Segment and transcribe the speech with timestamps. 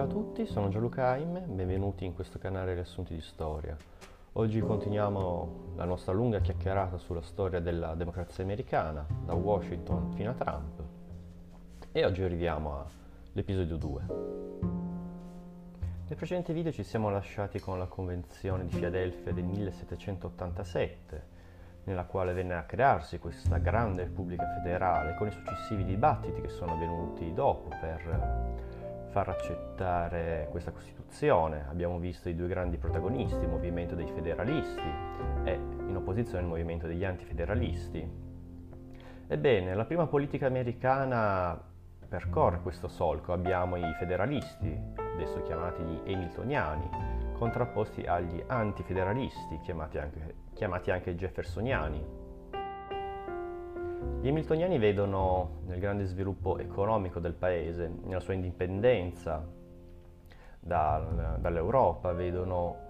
[0.00, 3.76] Ciao a tutti, sono Gianluca Aime, benvenuti in questo canale Riassunti di Storia.
[4.32, 10.32] Oggi continuiamo la nostra lunga chiacchierata sulla storia della democrazia americana, da Washington fino a
[10.32, 10.82] Trump,
[11.92, 12.86] e oggi arriviamo
[13.34, 14.02] all'episodio 2.
[16.08, 21.24] Nel precedente video ci siamo lasciati con la Convenzione di Filadelfia del 1787,
[21.84, 26.72] nella quale venne a crearsi questa grande Repubblica federale con i successivi dibattiti che sono
[26.72, 28.69] avvenuti dopo per
[29.10, 31.66] far accettare questa Costituzione.
[31.68, 34.88] Abbiamo visto i due grandi protagonisti, il movimento dei federalisti
[35.44, 38.28] e in opposizione il movimento degli antifederalisti.
[39.26, 41.60] Ebbene, la prima politica americana
[42.08, 43.32] percorre questo solco.
[43.32, 44.76] Abbiamo i federalisti,
[45.14, 46.88] adesso chiamati gli Hamiltoniani,
[47.34, 52.19] contrapposti agli antifederalisti, chiamati anche, chiamati anche Jeffersoniani.
[54.20, 59.46] Gli Hamiltoniani vedono nel grande sviluppo economico del paese, nella sua indipendenza
[60.58, 62.88] da, dall'Europa, vedono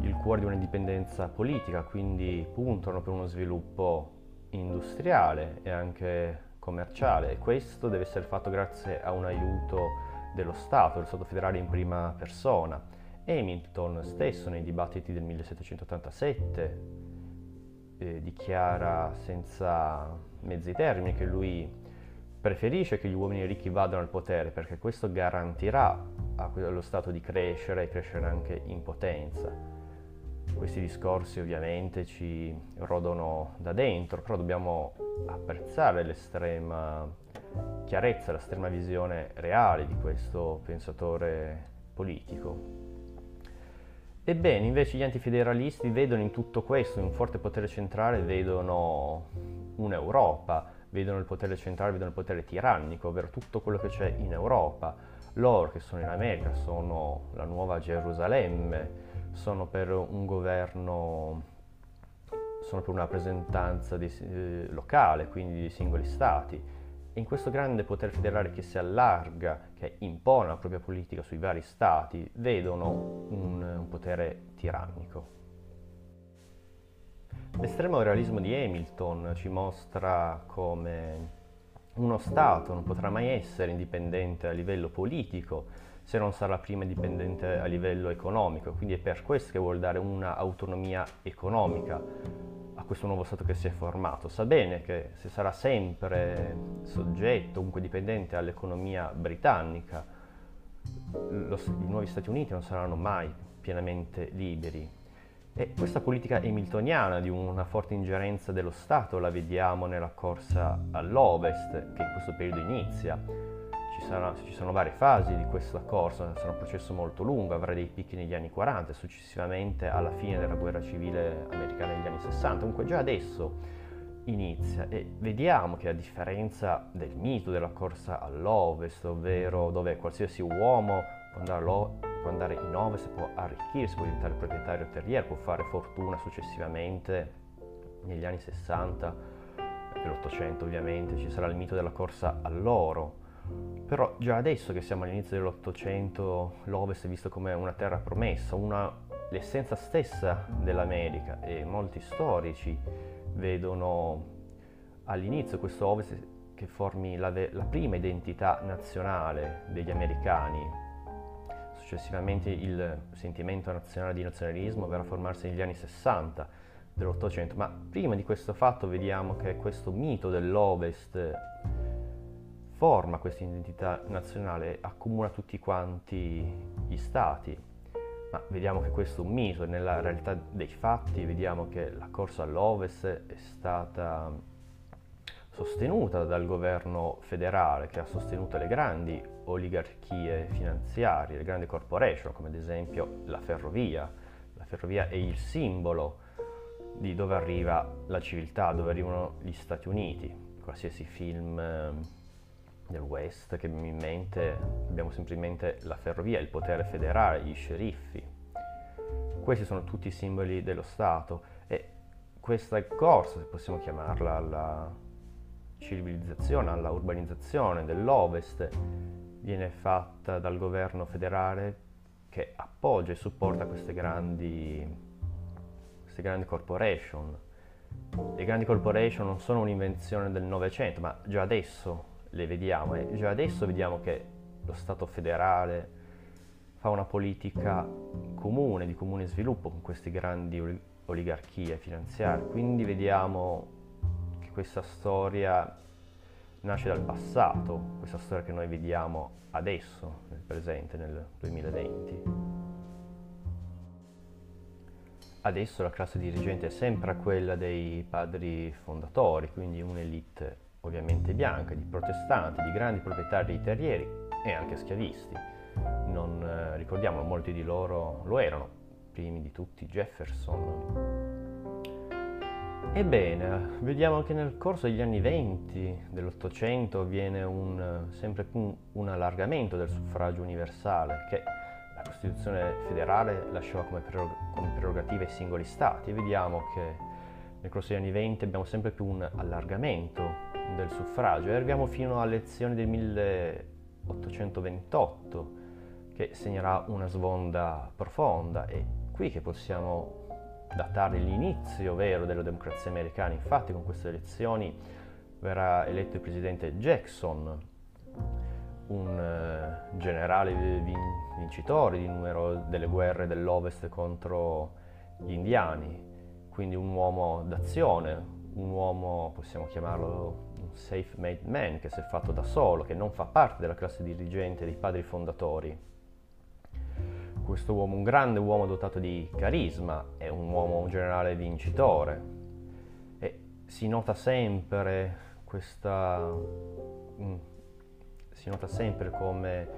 [0.00, 4.12] il cuore di un'indipendenza politica, quindi puntano per uno sviluppo
[4.50, 9.86] industriale e anche commerciale questo deve essere fatto grazie a un aiuto
[10.34, 12.82] dello Stato, dello Stato federale in prima persona.
[13.24, 16.80] Hamilton stesso nei dibattiti del 1787
[17.98, 21.68] eh, dichiara senza mezzi termini che lui
[22.40, 26.00] preferisce che gli uomini ricchi vadano al potere perché questo garantirà
[26.36, 29.50] allo Stato di crescere e crescere anche in potenza.
[30.54, 34.92] Questi discorsi ovviamente ci rodono da dentro, però dobbiamo
[35.26, 37.06] apprezzare l'estrema
[37.84, 42.84] chiarezza, l'estrema visione reale di questo pensatore politico.
[44.24, 49.28] Ebbene, invece gli antifederalisti vedono in tutto questo, in un forte potere centrale, vedono
[49.76, 54.32] un'Europa, vedono il potere centrale, vedono il potere tirannico, ovvero tutto quello che c'è in
[54.32, 54.94] Europa.
[55.34, 61.42] Loro che sono in America sono la nuova Gerusalemme, sono per un governo,
[62.62, 66.56] sono per una rappresentanza di, eh, locale, quindi di singoli stati.
[67.12, 71.38] E in questo grande potere federale che si allarga, che impone la propria politica sui
[71.38, 75.34] vari stati, vedono un, un potere tirannico.
[77.58, 81.30] L'estremo realismo di Hamilton ci mostra come
[81.94, 85.64] uno Stato non potrà mai essere indipendente a livello politico
[86.02, 89.98] se non sarà prima indipendente a livello economico, quindi è per questo che vuole dare
[89.98, 92.00] un'autonomia economica
[92.74, 94.28] a questo nuovo Stato che si è formato.
[94.28, 100.04] Sa bene che se sarà sempre soggetto, comunque dipendente all'economia britannica,
[101.10, 105.04] lo, i nuovi Stati Uniti non saranno mai pienamente liberi
[105.58, 111.70] e questa politica hamiltoniana di una forte ingerenza dello Stato la vediamo nella corsa all'Ovest
[111.94, 113.18] che in questo periodo inizia.
[113.98, 117.72] Ci, sarà, ci sono varie fasi di questa corsa, sarà un processo molto lungo, avrà
[117.72, 122.20] dei picchi negli anni 40 e successivamente alla fine della guerra civile americana negli anni
[122.20, 122.58] 60.
[122.58, 123.84] Comunque già adesso
[124.24, 131.02] inizia e vediamo che a differenza del mito della corsa all'Ovest, ovvero dove qualsiasi uomo
[131.36, 131.64] può andare
[132.22, 137.32] può andare in ovest, può arricchirsi, può diventare proprietario terriero, può fare fortuna successivamente
[138.04, 139.14] negli anni 60
[140.02, 143.24] dell'Ottocento ovviamente, ci sarà il mito della corsa all'oro.
[143.86, 148.92] Però già adesso che siamo all'inizio dell'Ottocento l'Ovest è visto come una terra promessa, una,
[149.30, 152.76] l'essenza stessa dell'America e molti storici
[153.34, 154.24] vedono
[155.04, 156.16] all'inizio questo Ovest
[156.54, 160.85] che formi la, la prima identità nazionale degli americani,
[161.86, 166.48] Successivamente il sentimento nazionale di nazionalismo verrà a formarsi negli anni 60
[166.92, 171.32] dell'Ottocento, ma prima di questo fatto vediamo che questo mito dell'Ovest
[172.74, 176.44] forma questa identità nazionale accomuna tutti quanti
[176.88, 177.56] gli stati.
[178.32, 182.42] Ma vediamo che questo è un mito nella realtà dei fatti vediamo che la corsa
[182.42, 184.32] all'Ovest è stata
[185.50, 192.48] sostenuta dal governo federale che ha sostenuto le grandi oligarchie finanziarie, le grandi corporation, come
[192.48, 194.10] ad esempio la ferrovia.
[194.54, 196.18] La ferrovia è il simbolo
[196.98, 200.44] di dove arriva la civiltà, dove arrivano gli Stati Uniti.
[200.62, 202.06] Qualsiasi film ehm,
[202.88, 204.56] del West che mi in mente,
[204.88, 208.34] abbiamo sempre in mente la ferrovia, il potere federale, gli sceriffi.
[209.42, 211.88] Questi sono tutti i simboli dello Stato e
[212.40, 214.94] questa corsa, se possiamo chiamarla, alla
[215.78, 218.68] civilizzazione, alla urbanizzazione dell'Ovest
[219.46, 221.84] viene fatta dal governo federale
[222.30, 224.84] che appoggia e supporta queste grandi,
[226.02, 227.38] queste grandi corporation.
[228.34, 233.30] Le grandi corporation non sono un'invenzione del Novecento, ma già adesso le vediamo e già
[233.30, 234.24] adesso vediamo che
[234.64, 235.90] lo Stato federale
[236.78, 237.86] fa una politica
[238.34, 240.60] comune, di comune sviluppo con queste grandi
[241.04, 242.46] oligarchie finanziarie.
[242.48, 243.68] Quindi vediamo
[244.40, 245.84] che questa storia
[246.66, 252.22] nasce dal passato, questa storia che noi vediamo adesso, nel presente, nel 2020.
[255.42, 261.84] Adesso la classe dirigente è sempre quella dei padri fondatori, quindi un'elite ovviamente bianca, di
[261.84, 264.06] protestanti, di grandi proprietari di terrieri
[264.44, 265.34] e anche schiavisti.
[266.08, 268.68] Non eh, ricordiamo, molti di loro lo erano,
[269.12, 271.45] primi di tutti Jefferson.
[272.96, 279.76] Ebbene, vediamo che nel corso degli anni 20 dell'Ottocento avviene un, sempre più un allargamento
[279.76, 281.42] del suffragio universale che
[282.06, 286.12] Costituzione federale lasciava come, prerog- come prerogativa i singoli stati.
[286.12, 286.94] Vediamo che
[287.60, 290.22] nel corso degli anni 20 abbiamo sempre più un allargamento
[290.76, 291.48] del suffragio.
[291.48, 295.50] E arriviamo fino alle elezioni del 1828
[296.14, 298.66] che segnerà una svonda profonda.
[298.66, 300.15] E qui che possiamo
[300.74, 303.34] datare l'inizio vero della democrazia americana.
[303.34, 304.74] Infatti con queste elezioni
[305.38, 307.58] verrà eletto il presidente Jackson,
[308.88, 310.52] un uh, generale
[311.38, 314.84] vincitore di numero delle guerre dell'Ovest contro
[315.18, 316.04] gli indiani,
[316.48, 322.32] quindi un uomo d'azione, un uomo, possiamo chiamarlo un safe-made man, che si è fatto
[322.32, 325.85] da solo, che non fa parte della classe dirigente dei padri fondatori.
[327.46, 332.20] Questo uomo, un grande uomo dotato di carisma, è un uomo, un generale vincitore
[333.20, 336.28] e si nota sempre questa...
[336.28, 337.34] Mm,
[338.32, 339.68] si nota sempre come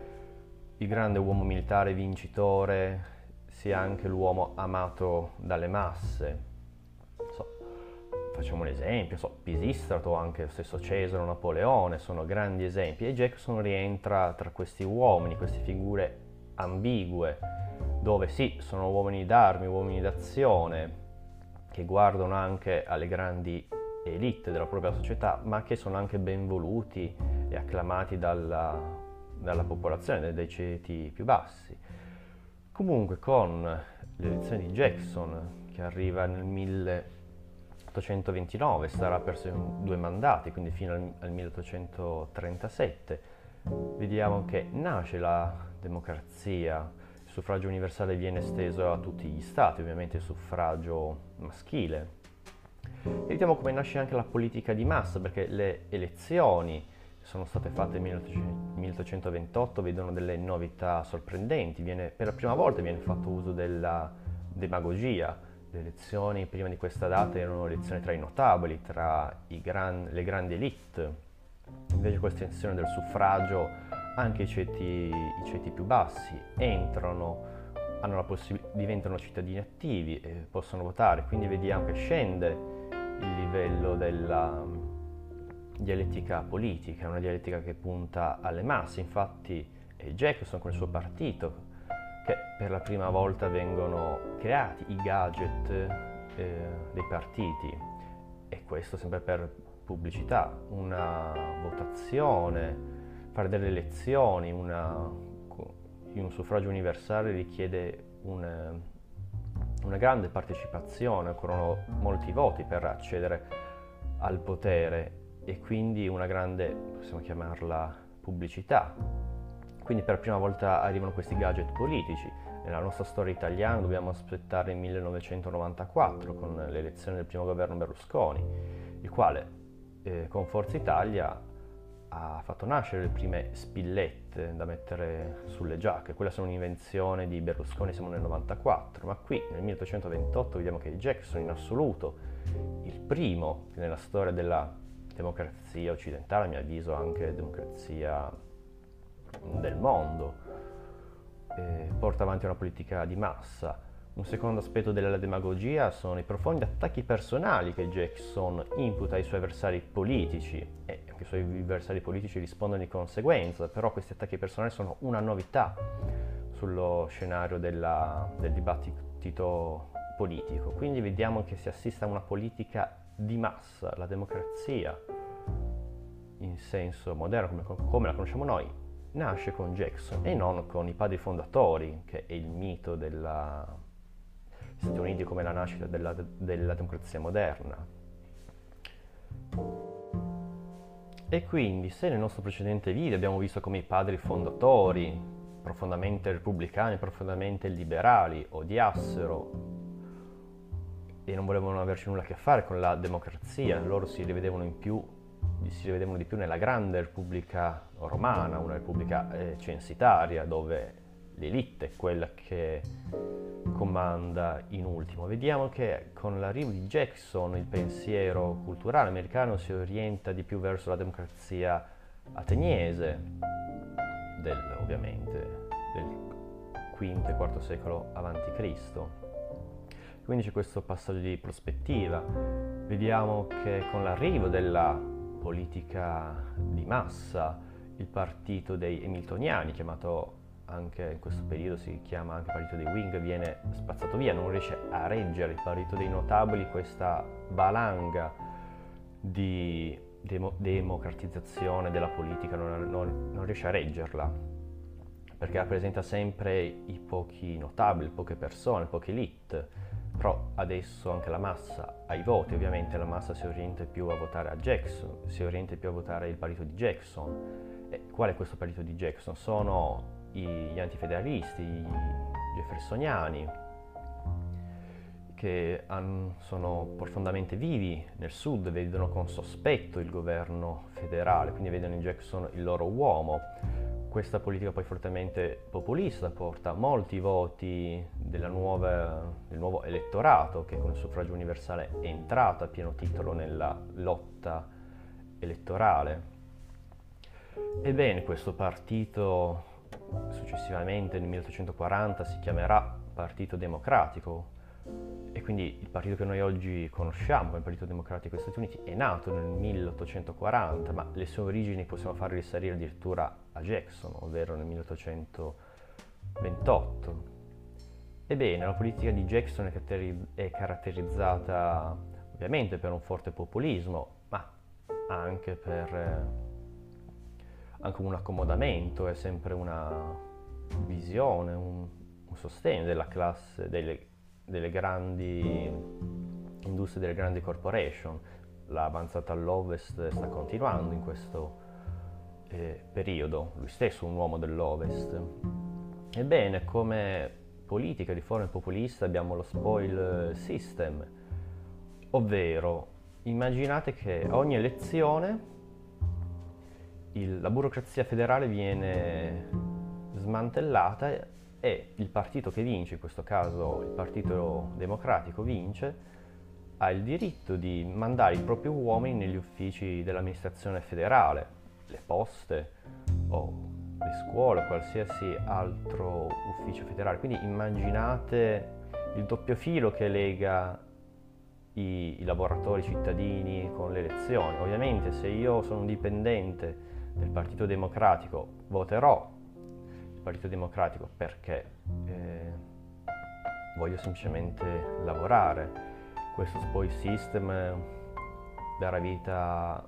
[0.78, 3.04] il grande uomo militare vincitore
[3.48, 6.42] sia anche l'uomo amato dalle masse.
[7.32, 7.46] So,
[8.34, 13.60] facciamo un esempio, so, Pisistrato, anche lo stesso Cesare, Napoleone, sono grandi esempi e Jackson
[13.60, 16.27] rientra tra questi uomini, queste figure
[16.58, 17.38] ambigue,
[18.00, 21.06] dove sì, sono uomini d'armi, uomini d'azione,
[21.70, 23.66] che guardano anche alle grandi
[24.04, 27.14] elite della propria società, ma che sono anche ben voluti
[27.48, 28.78] e acclamati dalla,
[29.38, 31.76] dalla popolazione, dai ceti più bassi.
[32.72, 33.80] Comunque con
[34.16, 39.50] l'elezione di Jackson, che arriva nel 1829, sarà perso
[39.82, 43.20] due mandati, quindi fino al, al 1837,
[43.96, 46.90] vediamo che nasce la democrazia,
[47.24, 52.16] il suffragio universale viene esteso a tutti gli stati, ovviamente il suffragio maschile.
[53.04, 56.84] E vediamo come nasce anche la politica di massa, perché le elezioni
[57.28, 58.22] sono state fatte nel
[58.74, 61.82] 1828 vedono delle novità sorprendenti.
[61.82, 64.10] Viene, per la prima volta viene fatto uso della
[64.48, 65.38] demagogia.
[65.70, 70.22] Le elezioni prima di questa data erano elezioni tra i notabili, tra i gran, le
[70.22, 71.26] grandi elite.
[71.92, 73.68] Invece questa estensione del suffragio
[74.18, 77.56] anche i ceti, i ceti più bassi entrano,
[78.26, 81.24] possib- diventano cittadini attivi e possono votare.
[81.26, 82.48] Quindi vediamo che scende
[83.20, 84.64] il livello della,
[85.78, 89.66] dialettica politica, una dialettica che punta alle masse, infatti
[89.96, 91.66] è Jackson con il suo partito
[92.26, 95.70] che per la prima volta vengono creati i gadget
[96.36, 97.76] eh, dei partiti
[98.48, 99.50] e questo sempre per
[99.84, 102.97] pubblicità, una votazione,
[103.38, 108.74] fare delle elezioni, una, un suffragio universale richiede una,
[109.84, 113.46] una grande partecipazione, occorrono molti voti per accedere
[114.18, 118.92] al potere e quindi una grande, possiamo chiamarla, pubblicità.
[119.84, 122.28] Quindi per prima volta arrivano questi gadget politici.
[122.64, 128.44] Nella nostra storia italiana dobbiamo aspettare il 1994 con l'elezione del primo governo Berlusconi,
[129.00, 129.50] il quale
[130.02, 131.47] eh, con Forza Italia
[132.10, 136.14] ha fatto nascere le prime spillette da mettere sulle giacche.
[136.14, 141.42] Quella è un'invenzione di Berlusconi, siamo nel 94, ma qui nel 1828 vediamo che Jackson
[141.42, 142.16] in assoluto,
[142.84, 144.74] il primo nella storia della
[145.14, 148.30] democrazia occidentale, a mio avviso anche democrazia
[149.60, 150.34] del mondo,
[151.56, 153.86] eh, porta avanti una politica di massa.
[154.14, 159.38] Un secondo aspetto della demagogia sono i profondi attacchi personali che Jackson imputa ai suoi
[159.38, 164.70] avversari politici e anche i suoi avversari politici rispondono di conseguenza, però questi attacchi personali
[164.72, 165.74] sono una novità
[166.52, 170.70] sullo scenario della, del dibattito politico.
[170.70, 174.96] Quindi vediamo che si assiste a una politica di massa, la democrazia,
[176.38, 178.70] in senso moderno come, come la conosciamo noi,
[179.12, 183.24] nasce con Jackson e non con i padri fondatori, che è il mito degli
[184.76, 187.97] Stati Uniti come la nascita della, della democrazia moderna.
[191.30, 196.96] E quindi se nel nostro precedente video abbiamo visto come i padri fondatori profondamente repubblicani,
[196.96, 199.50] profondamente liberali, odiassero
[201.24, 205.04] e non volevano averci nulla a che fare con la democrazia, loro si rivedevano, più,
[205.66, 211.07] si rivedevano di più nella grande Repubblica Romana, una Repubblica eh, censitaria dove
[211.38, 212.82] l'elite è quella che
[213.72, 215.26] comanda in ultimo.
[215.26, 220.90] Vediamo che con l'arrivo di Jackson il pensiero culturale americano si orienta di più verso
[220.90, 221.84] la democrazia
[222.32, 223.20] ateniese,
[224.42, 226.26] del, ovviamente del
[226.98, 228.74] V e IV secolo a.C.
[230.24, 232.22] Quindi c'è questo passaggio di prospettiva.
[232.86, 235.00] Vediamo che con l'arrivo della
[235.40, 237.58] politica di massa,
[237.96, 240.37] il partito dei Hamiltoniani, chiamato
[240.68, 244.78] anche in questo periodo si chiama anche partito dei Wing, viene spazzato via, non riesce
[244.90, 248.32] a reggere il partito dei notabili questa valanga
[249.20, 254.30] di demo- democratizzazione della politica, non, non, non, riesce a reggerla,
[255.38, 259.68] perché rappresenta sempre i pochi notabili, poche persone, poche elite,
[260.18, 264.16] però adesso anche la massa ha i voti, ovviamente la massa si orienta più a
[264.16, 267.86] votare a Jackson, si orienta più a votare il partito di Jackson.
[267.90, 269.34] E qual è questo partito di Jackson?
[269.34, 271.86] Sono gli antifederalisti, gli
[272.56, 273.48] jeffersoniani,
[275.38, 281.94] che han, sono profondamente vivi nel sud, vedono con sospetto il governo federale, quindi vedono
[281.94, 283.40] in Jackson il loro uomo.
[284.08, 288.04] Questa politica poi fortemente populista porta molti voti
[288.48, 293.78] nuova, del nuovo elettorato che con il suffragio universale è entrato a pieno titolo nella
[293.94, 294.66] lotta
[295.38, 296.36] elettorale.
[297.82, 299.64] Ebbene, questo partito
[300.30, 304.56] successivamente nel 1840 si chiamerà Partito Democratico
[305.32, 308.94] e quindi il partito che noi oggi conosciamo come Partito Democratico degli Stati Uniti è
[308.94, 314.64] nato nel 1840, ma le sue origini possiamo far risalire addirittura a Jackson, ovvero nel
[314.66, 317.36] 1828.
[318.26, 319.70] Ebbene, la politica di Jackson
[320.34, 321.96] è caratterizzata
[322.34, 324.50] ovviamente per un forte populismo, ma
[325.08, 326.47] anche per eh,
[327.80, 330.16] anche un accomodamento, è sempre una
[330.86, 331.86] visione, un,
[332.26, 334.06] un sostegno della classe, delle,
[334.44, 335.70] delle, grandi
[336.60, 338.18] industrie, delle grandi corporation.
[338.66, 341.56] L'avanzata all'ovest sta continuando in questo
[342.48, 345.20] eh, periodo, lui stesso un uomo dell'ovest.
[346.14, 347.30] Ebbene, come
[347.64, 351.04] politica di forma populista abbiamo lo spoil system,
[352.10, 352.86] ovvero
[353.22, 355.56] immaginate che ogni elezione
[357.22, 359.48] il, la burocrazia federale viene
[360.14, 366.16] smantellata e il partito che vince, in questo caso il Partito Democratico vince,
[366.78, 371.46] ha il diritto di mandare i propri uomini negli uffici dell'amministrazione federale,
[371.88, 372.70] le poste
[373.28, 373.52] o
[373.98, 376.28] le scuole, qualsiasi altro
[376.60, 377.18] ufficio federale.
[377.18, 378.76] Quindi immaginate
[379.16, 380.80] il doppio filo che lega
[381.72, 384.58] i, i lavoratori cittadini con le elezioni.
[384.58, 386.86] Ovviamente se io sono un dipendente
[387.18, 391.64] del Partito Democratico voterò il Partito Democratico perché
[392.06, 392.52] eh,
[393.76, 394.64] voglio semplicemente
[395.04, 395.86] lavorare.
[396.34, 397.82] Questo spoil system
[398.78, 399.84] darà vita a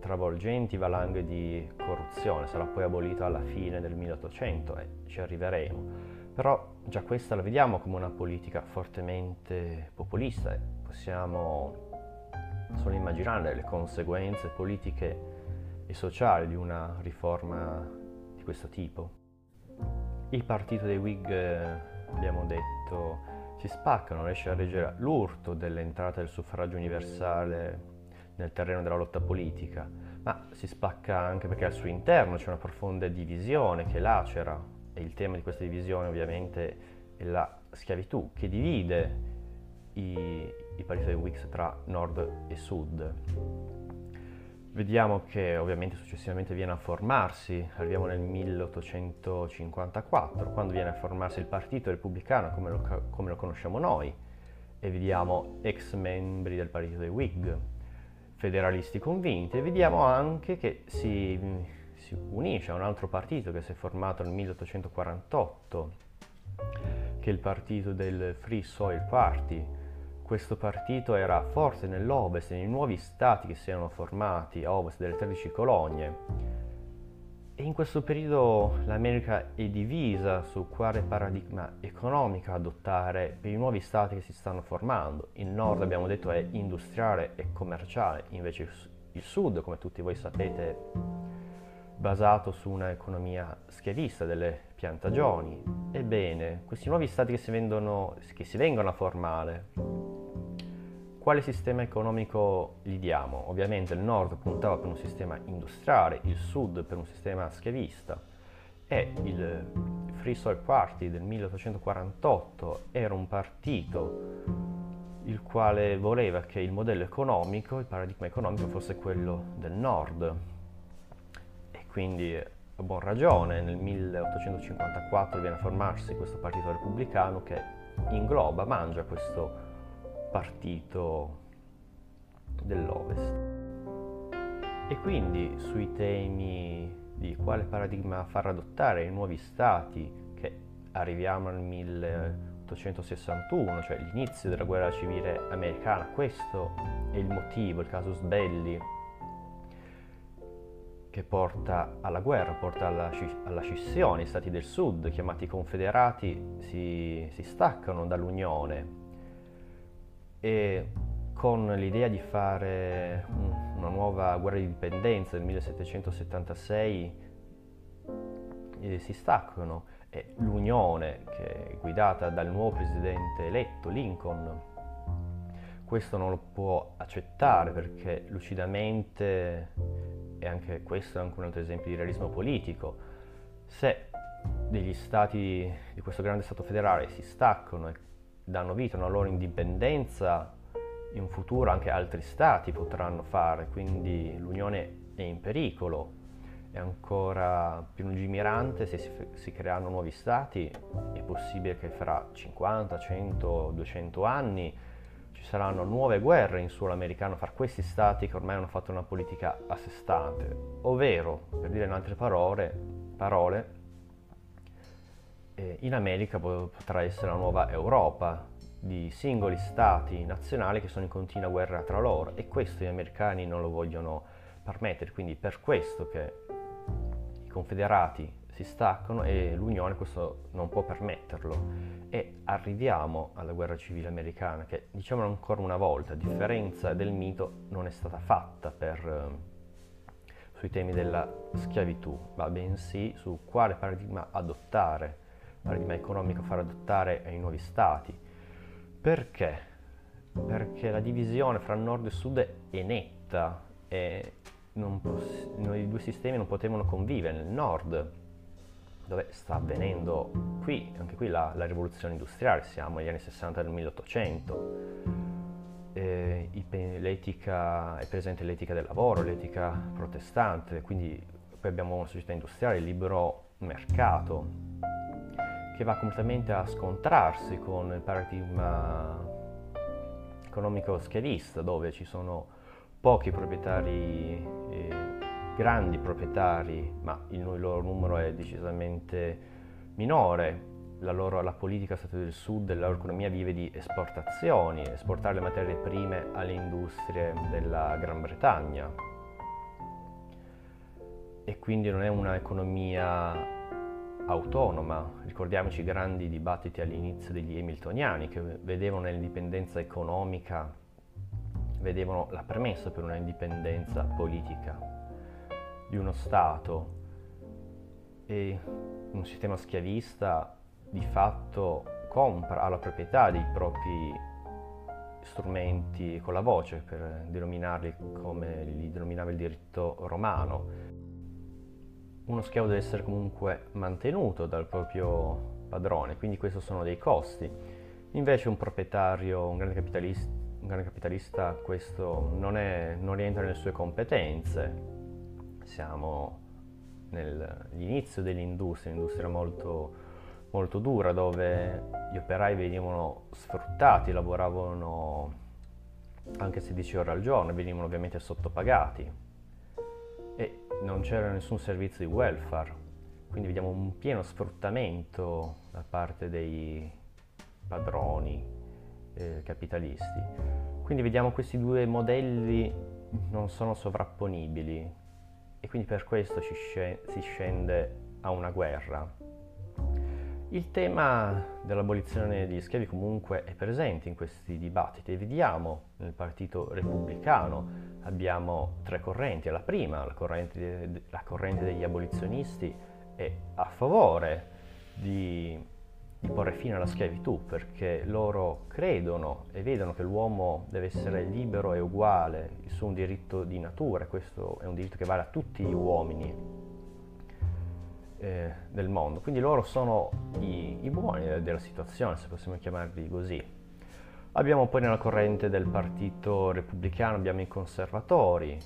[0.00, 6.20] travolgenti valanghe di corruzione, sarà poi abolito alla fine del 1800 e ci arriveremo.
[6.34, 11.90] Però già questa la vediamo come una politica fortemente populista e possiamo
[12.74, 15.31] solo immaginare le conseguenze politiche
[15.92, 17.86] e sociale di una riforma
[18.34, 19.10] di questo tipo.
[20.30, 21.26] Il partito dei Whig,
[22.14, 23.18] abbiamo detto,
[23.58, 27.90] si spacca, non riesce a reggere l'urto dell'entrata del suffragio universale
[28.36, 29.88] nel terreno della lotta politica,
[30.22, 34.58] ma si spacca anche perché al suo interno c'è una profonda divisione che lacera
[34.94, 36.76] e il tema di questa divisione ovviamente
[37.16, 39.30] è la schiavitù che divide
[39.92, 43.81] i, i partiti dei Whigs tra nord e sud.
[44.74, 51.44] Vediamo che ovviamente successivamente viene a formarsi, arriviamo nel 1854, quando viene a formarsi il
[51.44, 54.10] Partito Repubblicano come lo, come lo conosciamo noi,
[54.80, 57.54] e vediamo ex membri del Partito dei Whig,
[58.36, 61.38] federalisti convinti, e vediamo anche che si,
[61.96, 65.92] si unisce a un altro partito che si è formato nel 1848,
[67.20, 69.62] che è il partito del Free Soil Party,
[70.32, 75.14] questo partito era forte nell'Ovest, nei nuovi stati che si erano formati a ovest delle
[75.14, 76.16] 13 colonie.
[77.54, 83.80] E in questo periodo l'America è divisa su quale paradigma economico adottare per i nuovi
[83.80, 85.28] stati che si stanno formando.
[85.34, 88.70] Il nord, abbiamo detto, è industriale e commerciale, invece
[89.12, 90.92] il sud, come tutti voi sapete,
[91.94, 95.62] basato su un'economia schiavista delle piantagioni.
[95.92, 99.66] Ebbene, questi nuovi stati che si, vendono, che si vengono a formare,
[101.20, 103.48] quale sistema economico gli diamo?
[103.48, 108.20] Ovviamente il nord puntava per un sistema industriale, il sud per un sistema schiavista
[108.88, 109.70] e il
[110.14, 114.40] Free Soil Party del 1848 era un partito
[115.26, 120.34] il quale voleva che il modello economico, il paradigma economico fosse quello del nord
[121.70, 127.60] e quindi a buon ragione nel 1854 viene a formarsi questo partito repubblicano che
[128.10, 129.70] ingloba, mangia questo
[130.30, 131.40] partito
[132.62, 133.34] dell'Ovest.
[134.88, 140.58] E quindi sui temi di quale paradigma far adottare i nuovi stati che
[140.92, 146.70] arriviamo al 1861, cioè l'inizio della guerra civile americana, questo
[147.10, 148.80] è il motivo, il casus belli
[151.12, 153.10] che porta alla guerra, porta alla,
[153.44, 159.00] alla scissione, i stati del sud, chiamati confederati, si, si staccano dall'Unione.
[160.40, 160.88] E
[161.34, 163.26] con l'idea di fare
[163.76, 167.12] una nuova guerra di indipendenza nel 1776
[168.80, 169.84] eh, si staccano.
[170.08, 174.60] E l'Unione, che è guidata dal nuovo presidente eletto Lincoln,
[175.84, 179.72] questo non lo può accettare perché lucidamente,
[180.42, 182.96] e anche questo è anche un altro esempio di realismo politico,
[183.66, 184.08] se
[184.68, 187.94] degli stati di questo grande Stato federale si staccano e
[188.42, 190.52] danno vita a una loro indipendenza,
[191.12, 196.20] in futuro anche altri stati potranno fare, quindi l'Unione è in pericolo.
[196.72, 200.68] È ancora più lungimirante se si, si creano nuovi stati,
[201.12, 204.74] è possibile che fra 50, 100, 200 anni
[205.42, 209.02] ci saranno nuove guerre in suolo americano fra questi stati che ormai hanno fatto una
[209.02, 212.72] politica a sé stante, ovvero, per dire in altre parole,
[213.16, 213.70] parole
[215.54, 218.46] eh, in America potrà essere la nuova Europa
[218.78, 222.36] di singoli stati nazionali che sono in continua guerra tra loro.
[222.36, 224.22] E questo gli americani non lo vogliono
[224.62, 226.32] permettere, quindi per questo che
[227.44, 234.08] i confederati si staccano e l'Unione questo non può permetterlo e arriviamo alla guerra civile
[234.08, 238.98] americana che diciamolo ancora una volta, a differenza del mito non è stata fatta per,
[239.06, 245.22] eh, sui temi della schiavitù, ma bensì su quale paradigma adottare
[245.62, 248.12] paradigma economico far adottare ai nuovi stati.
[249.00, 249.70] Perché?
[250.32, 254.32] Perché la divisione fra nord e sud è netta e
[255.00, 257.36] poss- i due sistemi non potevano convivere.
[257.36, 258.12] Nel nord,
[259.12, 263.70] dove sta avvenendo qui, anche qui la, la rivoluzione industriale, siamo agli anni 60 del
[263.70, 264.70] 1800,
[265.92, 266.48] eh,
[266.98, 271.22] l'etica, è presente l'etica del lavoro, l'etica protestante, quindi
[271.60, 274.46] poi abbiamo una società industriale, il libero mercato,
[275.76, 279.30] che va completamente a scontrarsi con il paradigma
[280.46, 282.46] economico schiavista dove ci sono
[283.00, 284.91] pochi proprietari, eh,
[285.62, 289.38] grandi proprietari, ma il loro numero è decisamente
[289.94, 290.70] minore.
[290.98, 295.34] La, loro, la politica Stati del Sud e la loro economia vive di esportazioni, esportare
[295.34, 298.90] le materie prime alle industrie della Gran Bretagna.
[301.44, 303.32] E quindi non è un'economia
[304.26, 305.12] autonoma.
[305.24, 310.74] Ricordiamoci i grandi dibattiti all'inizio degli Hamiltoniani che vedevano nell'indipendenza economica,
[311.78, 314.91] vedevano la premessa per una indipendenza politica
[315.92, 317.00] di uno Stato
[318.24, 318.58] e
[319.10, 320.56] un sistema schiavista
[320.88, 324.10] di fatto compra, ha la proprietà dei propri
[325.20, 330.64] strumenti con la voce, per denominarli come li denominava il diritto romano,
[332.24, 337.50] uno schiavo deve essere comunque mantenuto dal proprio padrone, quindi questi sono dei costi.
[338.12, 343.56] Invece un proprietario, un grande capitalista, un grande capitalista questo non, è, non rientra nelle
[343.56, 345.00] sue competenze.
[345.72, 346.38] Siamo
[347.12, 349.94] nell'inizio dell'industria, un'industria molto,
[350.50, 351.82] molto dura dove
[352.12, 355.32] gli operai venivano sfruttati, lavoravano
[356.36, 359.10] anche 16 ore al giorno venivano ovviamente sottopagati.
[360.36, 362.74] E non c'era nessun servizio di welfare,
[363.30, 366.92] quindi vediamo un pieno sfruttamento da parte dei
[367.66, 368.44] padroni
[369.14, 370.20] eh, capitalisti.
[370.82, 372.70] Quindi vediamo questi due modelli
[373.30, 375.00] non sono sovrapponibili
[375.64, 379.08] e quindi per questo si scende a una guerra.
[380.48, 386.74] Il tema dell'abolizione degli schiavi comunque è presente in questi dibattiti e vediamo nel Partito
[386.74, 389.48] Repubblicano abbiamo tre correnti.
[389.50, 392.74] La prima, la corrente, la corrente degli abolizionisti,
[393.14, 394.50] è a favore
[394.94, 395.41] di
[396.28, 401.80] porre fine alla schiavitù perché loro credono e vedono che l'uomo deve essere libero e
[401.80, 405.72] uguale, è un diritto di natura, questo è un diritto che vale a tutti gli
[405.72, 406.34] uomini
[408.18, 409.20] eh, del mondo.
[409.20, 413.60] Quindi loro sono i, i buoni della situazione, se possiamo chiamarli così.
[414.32, 418.58] Abbiamo poi nella corrente del partito repubblicano abbiamo i conservatori,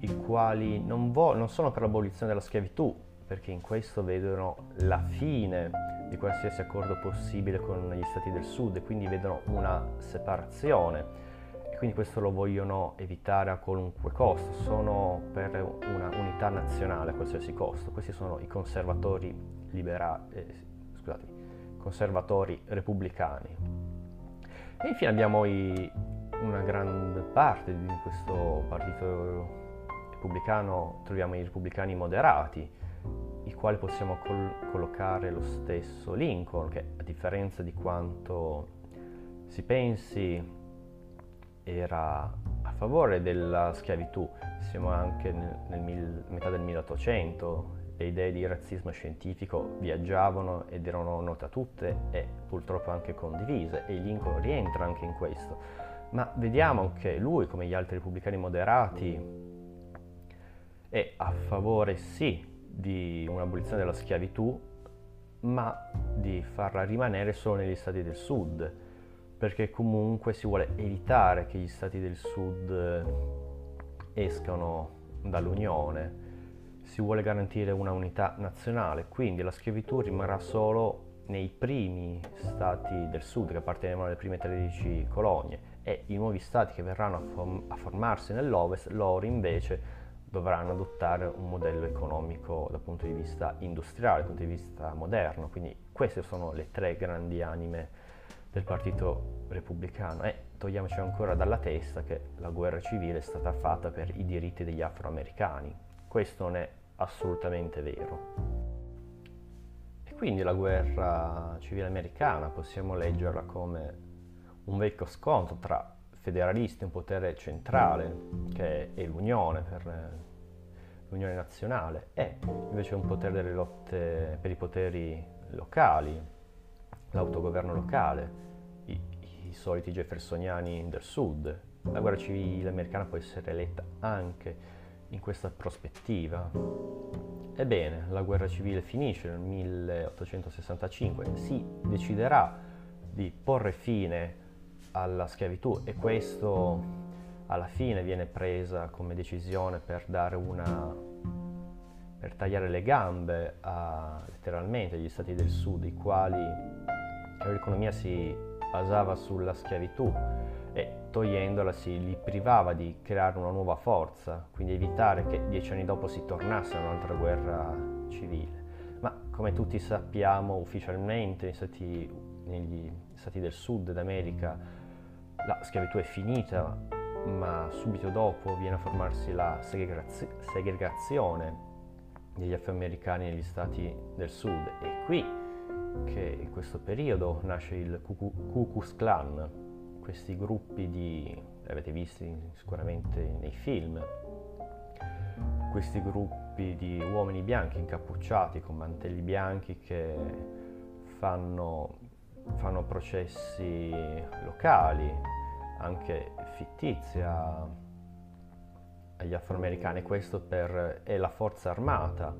[0.00, 4.98] i quali non, vo- non sono per l'abolizione della schiavitù, perché in questo vedono la
[4.98, 5.70] fine
[6.08, 11.32] di qualsiasi accordo possibile con gli stati del sud e quindi vedono una separazione
[11.70, 15.60] e quindi questo lo vogliono evitare a qualunque costo, sono per
[15.92, 17.90] una unità nazionale a qualsiasi costo.
[17.90, 19.34] Questi sono i conservatori
[19.70, 20.54] liberali, eh,
[20.98, 21.26] scusate,
[21.78, 23.56] conservatori repubblicani.
[24.82, 25.90] E infine abbiamo i,
[26.42, 29.62] una grande parte di questo partito
[30.12, 32.70] repubblicano, troviamo i repubblicani moderati,
[33.44, 38.68] i quali possiamo col- collocare lo stesso Lincoln, che a differenza di quanto
[39.46, 40.62] si pensi
[41.62, 42.22] era
[42.62, 44.28] a favore della schiavitù,
[44.70, 50.86] siamo anche nel, nel mil- metà del 1800, le idee di razzismo scientifico viaggiavano ed
[50.86, 55.58] erano note a tutte e purtroppo anche condivise e Lincoln rientra anche in questo.
[56.10, 59.52] Ma vediamo che lui, come gli altri repubblicani moderati,
[60.88, 64.60] è a favore sì di un'abolizione della schiavitù,
[65.40, 68.72] ma di farla rimanere solo negli stati del sud,
[69.36, 73.06] perché comunque si vuole evitare che gli stati del sud
[74.14, 74.90] escano
[75.22, 76.22] dall'Unione.
[76.82, 83.22] Si vuole garantire una unità nazionale, quindi la schiavitù rimarrà solo nei primi stati del
[83.22, 87.64] sud che appartenevano alle prime 13 colonie e i nuovi stati che verranno a, form-
[87.68, 90.02] a formarsi nell'ovest, loro invece
[90.34, 95.48] dovranno adottare un modello economico dal punto di vista industriale, dal punto di vista moderno.
[95.48, 98.02] Quindi queste sono le tre grandi anime
[98.50, 103.90] del Partito Repubblicano e togliamoci ancora dalla testa che la guerra civile è stata fatta
[103.90, 105.72] per i diritti degli afroamericani.
[106.08, 108.52] Questo non è assolutamente vero.
[110.02, 113.98] E quindi la guerra civile americana possiamo leggerla come
[114.64, 115.93] un vecchio scontro tra
[116.24, 118.16] federalisti, un potere centrale,
[118.54, 120.18] che è l'Unione per
[121.10, 122.38] l'Unione Nazionale, e
[122.70, 126.18] invece un potere delle lotte per i poteri locali,
[127.10, 128.32] l'autogoverno locale,
[128.86, 128.98] i,
[129.48, 131.60] i soliti jeffersoniani del sud.
[131.82, 134.56] La guerra civile americana può essere letta anche
[135.10, 136.50] in questa prospettiva.
[137.54, 142.58] Ebbene, la guerra civile finisce nel 1865, si deciderà
[143.12, 144.43] di porre fine
[144.96, 147.02] alla schiavitù e questo
[147.46, 151.12] alla fine viene presa come decisione per dare una
[152.18, 156.42] per tagliare le gambe a, letteralmente agli stati del sud, i quali
[157.44, 158.34] l'economia si
[158.72, 160.10] basava sulla schiavitù
[160.72, 165.84] e togliendola si li privava di creare una nuova forza, quindi evitare che dieci anni
[165.84, 167.76] dopo si tornasse a un'altra guerra
[168.08, 168.62] civile.
[169.00, 172.10] Ma come tutti sappiamo ufficialmente negli stati,
[172.46, 174.58] negli stati del sud d'America
[175.46, 176.76] la schiavitù è finita,
[177.26, 181.72] ma subito dopo viene a formarsi la segregazione
[182.36, 184.70] degli afroamericani negli stati del sud.
[184.80, 185.24] È qui
[186.04, 189.50] che in questo periodo nasce il Ku Klux Klan,
[190.00, 194.02] questi gruppi di, avete visti sicuramente nei film,
[195.70, 200.16] questi gruppi di uomini bianchi incappucciati con mantelli bianchi che
[201.18, 201.98] fanno,
[202.56, 203.90] fanno processi
[204.44, 205.12] locali,
[205.78, 207.20] anche fittizi
[209.16, 212.34] agli afroamericani, questo per, è la forza armata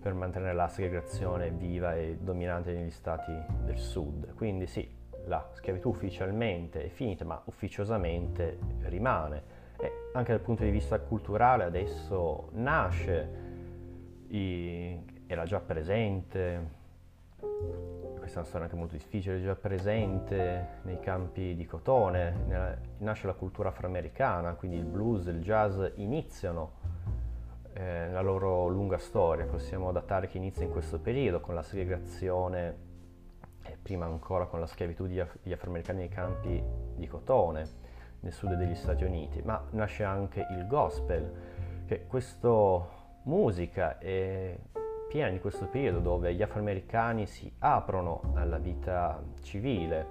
[0.00, 3.32] per mantenere la segregazione viva e dominante negli stati
[3.64, 4.34] del sud.
[4.34, 4.88] Quindi sì,
[5.26, 9.58] la schiavitù ufficialmente è finita, ma ufficiosamente rimane.
[9.78, 13.48] E anche dal punto di vista culturale adesso nasce,
[14.28, 16.78] i, era già presente,
[18.38, 23.34] una storia anche molto difficile, è già presente nei campi di cotone, nella, nasce la
[23.34, 26.72] cultura afroamericana, quindi il blues, il jazz iniziano
[27.72, 32.88] eh, la loro lunga storia, possiamo datare che inizia in questo periodo con la segregazione
[33.82, 36.62] prima ancora con la schiavitù degli afroamericani nei campi
[36.96, 37.88] di cotone
[38.20, 44.56] nel sud degli Stati Uniti, ma nasce anche il gospel, che questa musica è
[45.10, 50.06] piena di questo periodo dove gli afroamericani si aprono alla vita civile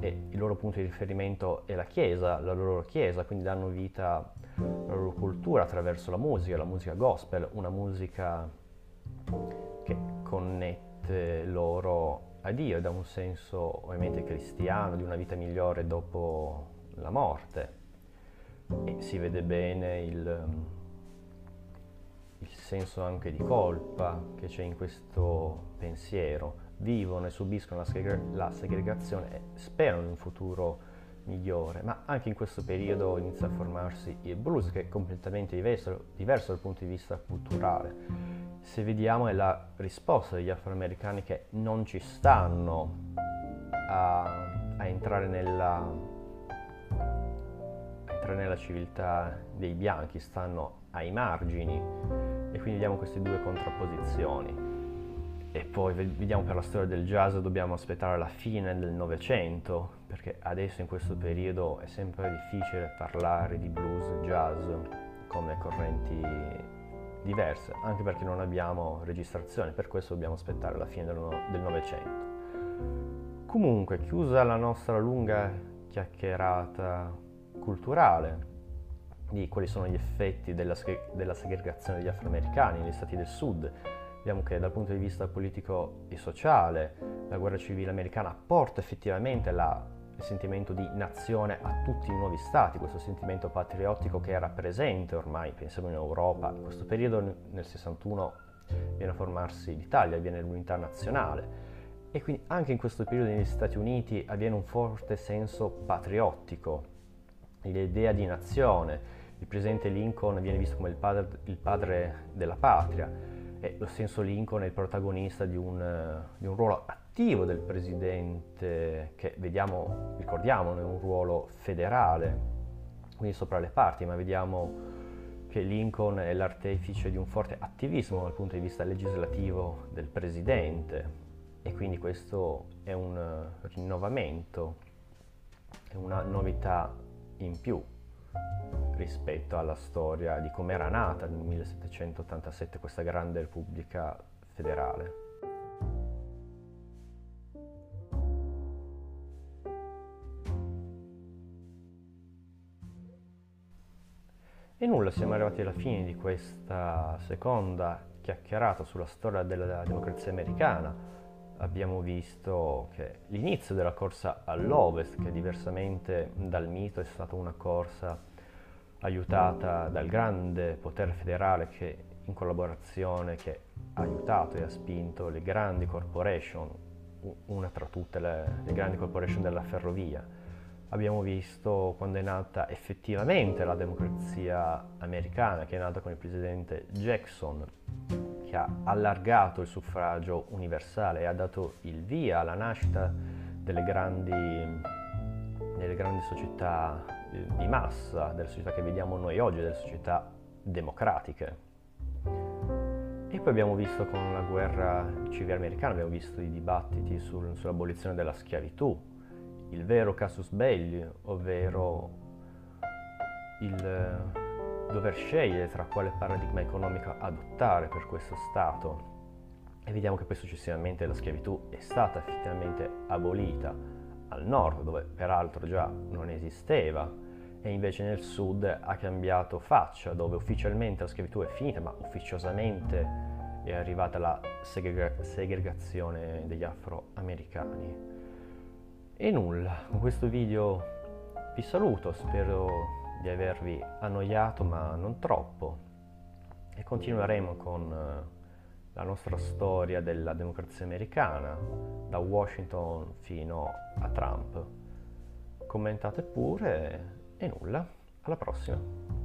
[0.00, 4.32] e il loro punto di riferimento è la Chiesa, la loro Chiesa, quindi danno vita
[4.54, 8.48] alla loro cultura attraverso la musica, la musica gospel, una musica
[9.84, 16.66] che connette loro a Dio, da un senso ovviamente cristiano, di una vita migliore dopo
[16.94, 17.72] la morte.
[18.84, 20.78] E si vede bene il
[22.70, 26.68] senso anche di colpa che c'è in questo pensiero.
[26.76, 30.78] Vivono e subiscono la, segre- la segregazione e sperano in un futuro
[31.24, 36.04] migliore, ma anche in questo periodo inizia a formarsi il blues che è completamente diverso,
[36.14, 37.96] diverso dal punto di vista culturale.
[38.60, 43.14] Se vediamo è la risposta degli afroamericani che non ci stanno
[43.88, 44.22] a,
[44.76, 45.76] a entrare, nella,
[46.88, 54.68] a entrare nella civiltà dei bianchi, stanno ai margini e quindi vediamo queste due contrapposizioni.
[55.52, 60.36] E poi vediamo per la storia del jazz dobbiamo aspettare la fine del Novecento, perché
[60.42, 64.64] adesso in questo periodo è sempre difficile parlare di blues jazz
[65.26, 66.20] come correnti
[67.22, 72.28] diverse, anche perché non abbiamo registrazione, per questo dobbiamo aspettare la fine del Novecento.
[73.46, 75.50] Comunque, chiusa la nostra lunga
[75.90, 77.12] chiacchierata
[77.58, 78.49] culturale
[79.30, 80.74] di quali sono gli effetti della,
[81.12, 83.72] della segregazione degli afroamericani negli stati del sud,
[84.20, 86.94] Vediamo che dal punto di vista politico e sociale
[87.30, 89.82] la guerra civile americana porta effettivamente la,
[90.14, 95.16] il sentimento di nazione a tutti i nuovi stati, questo sentimento patriottico che era presente
[95.16, 98.32] ormai, pensiamo in Europa, in questo periodo nel 61
[98.98, 101.68] viene a formarsi l'Italia, viene l'unità nazionale.
[102.10, 106.84] E quindi anche in questo periodo negli Stati Uniti avviene un forte senso patriottico,
[107.62, 113.10] l'idea di nazione, il presidente Lincoln viene visto come il padre, il padre della patria,
[113.58, 119.12] e lo stesso Lincoln è il protagonista di un, di un, ruolo attivo del presidente
[119.16, 122.38] che vediamo, ricordiamo, è un ruolo federale,
[123.16, 124.98] quindi sopra le parti, ma vediamo
[125.48, 131.28] che Lincoln è l'artefice di un forte attivismo dal punto di vista legislativo del presidente
[131.62, 134.76] e quindi questo è un rinnovamento,
[135.90, 136.94] è una novità
[137.38, 137.82] in più
[138.96, 144.16] rispetto alla storia di come era nata nel 1787 questa grande repubblica
[144.54, 145.28] federale.
[154.82, 161.19] E nulla, siamo arrivati alla fine di questa seconda chiacchierata sulla storia della democrazia americana.
[161.62, 168.18] Abbiamo visto che l'inizio della corsa all'ovest, che diversamente dal mito è stata una corsa
[169.00, 173.60] aiutata dal grande potere federale che in collaborazione che
[173.92, 176.70] ha aiutato e ha spinto le grandi corporation,
[177.46, 180.26] una tra tutte le, le grandi corporation della ferrovia.
[180.88, 186.86] Abbiamo visto quando è nata effettivamente la democrazia americana, che è nata con il presidente
[186.90, 187.66] Jackson,
[188.50, 194.32] che ha allargato il suffragio universale e ha dato il via alla nascita delle grandi,
[195.76, 200.28] delle grandi società di massa, delle società che vediamo noi oggi, delle società
[200.64, 201.68] democratiche.
[203.28, 208.16] E poi abbiamo visto con la guerra civile americana, abbiamo visto i dibattiti sul, sull'abolizione
[208.16, 209.00] della schiavitù,
[209.68, 212.10] il vero casus belli, ovvero
[213.60, 214.39] il
[214.90, 219.08] dover scegliere tra quale paradigma economico adottare per questo Stato.
[219.84, 223.74] E vediamo che poi successivamente la schiavitù è stata effettivamente abolita
[224.28, 227.10] al nord, dove peraltro già non esisteva,
[227.62, 233.06] e invece nel sud ha cambiato faccia, dove ufficialmente la schiavitù è finita, ma ufficiosamente
[233.64, 238.08] è arrivata la segrega- segregazione degli afroamericani.
[239.16, 240.82] E nulla, con questo video
[241.54, 245.78] vi saluto, spero di avervi annoiato, ma non troppo,
[246.74, 248.38] e continueremo con eh,
[248.94, 251.56] la nostra storia della democrazia americana,
[252.08, 254.64] da Washington fino a Trump.
[255.66, 257.86] Commentate pure e nulla,
[258.22, 259.19] alla prossima!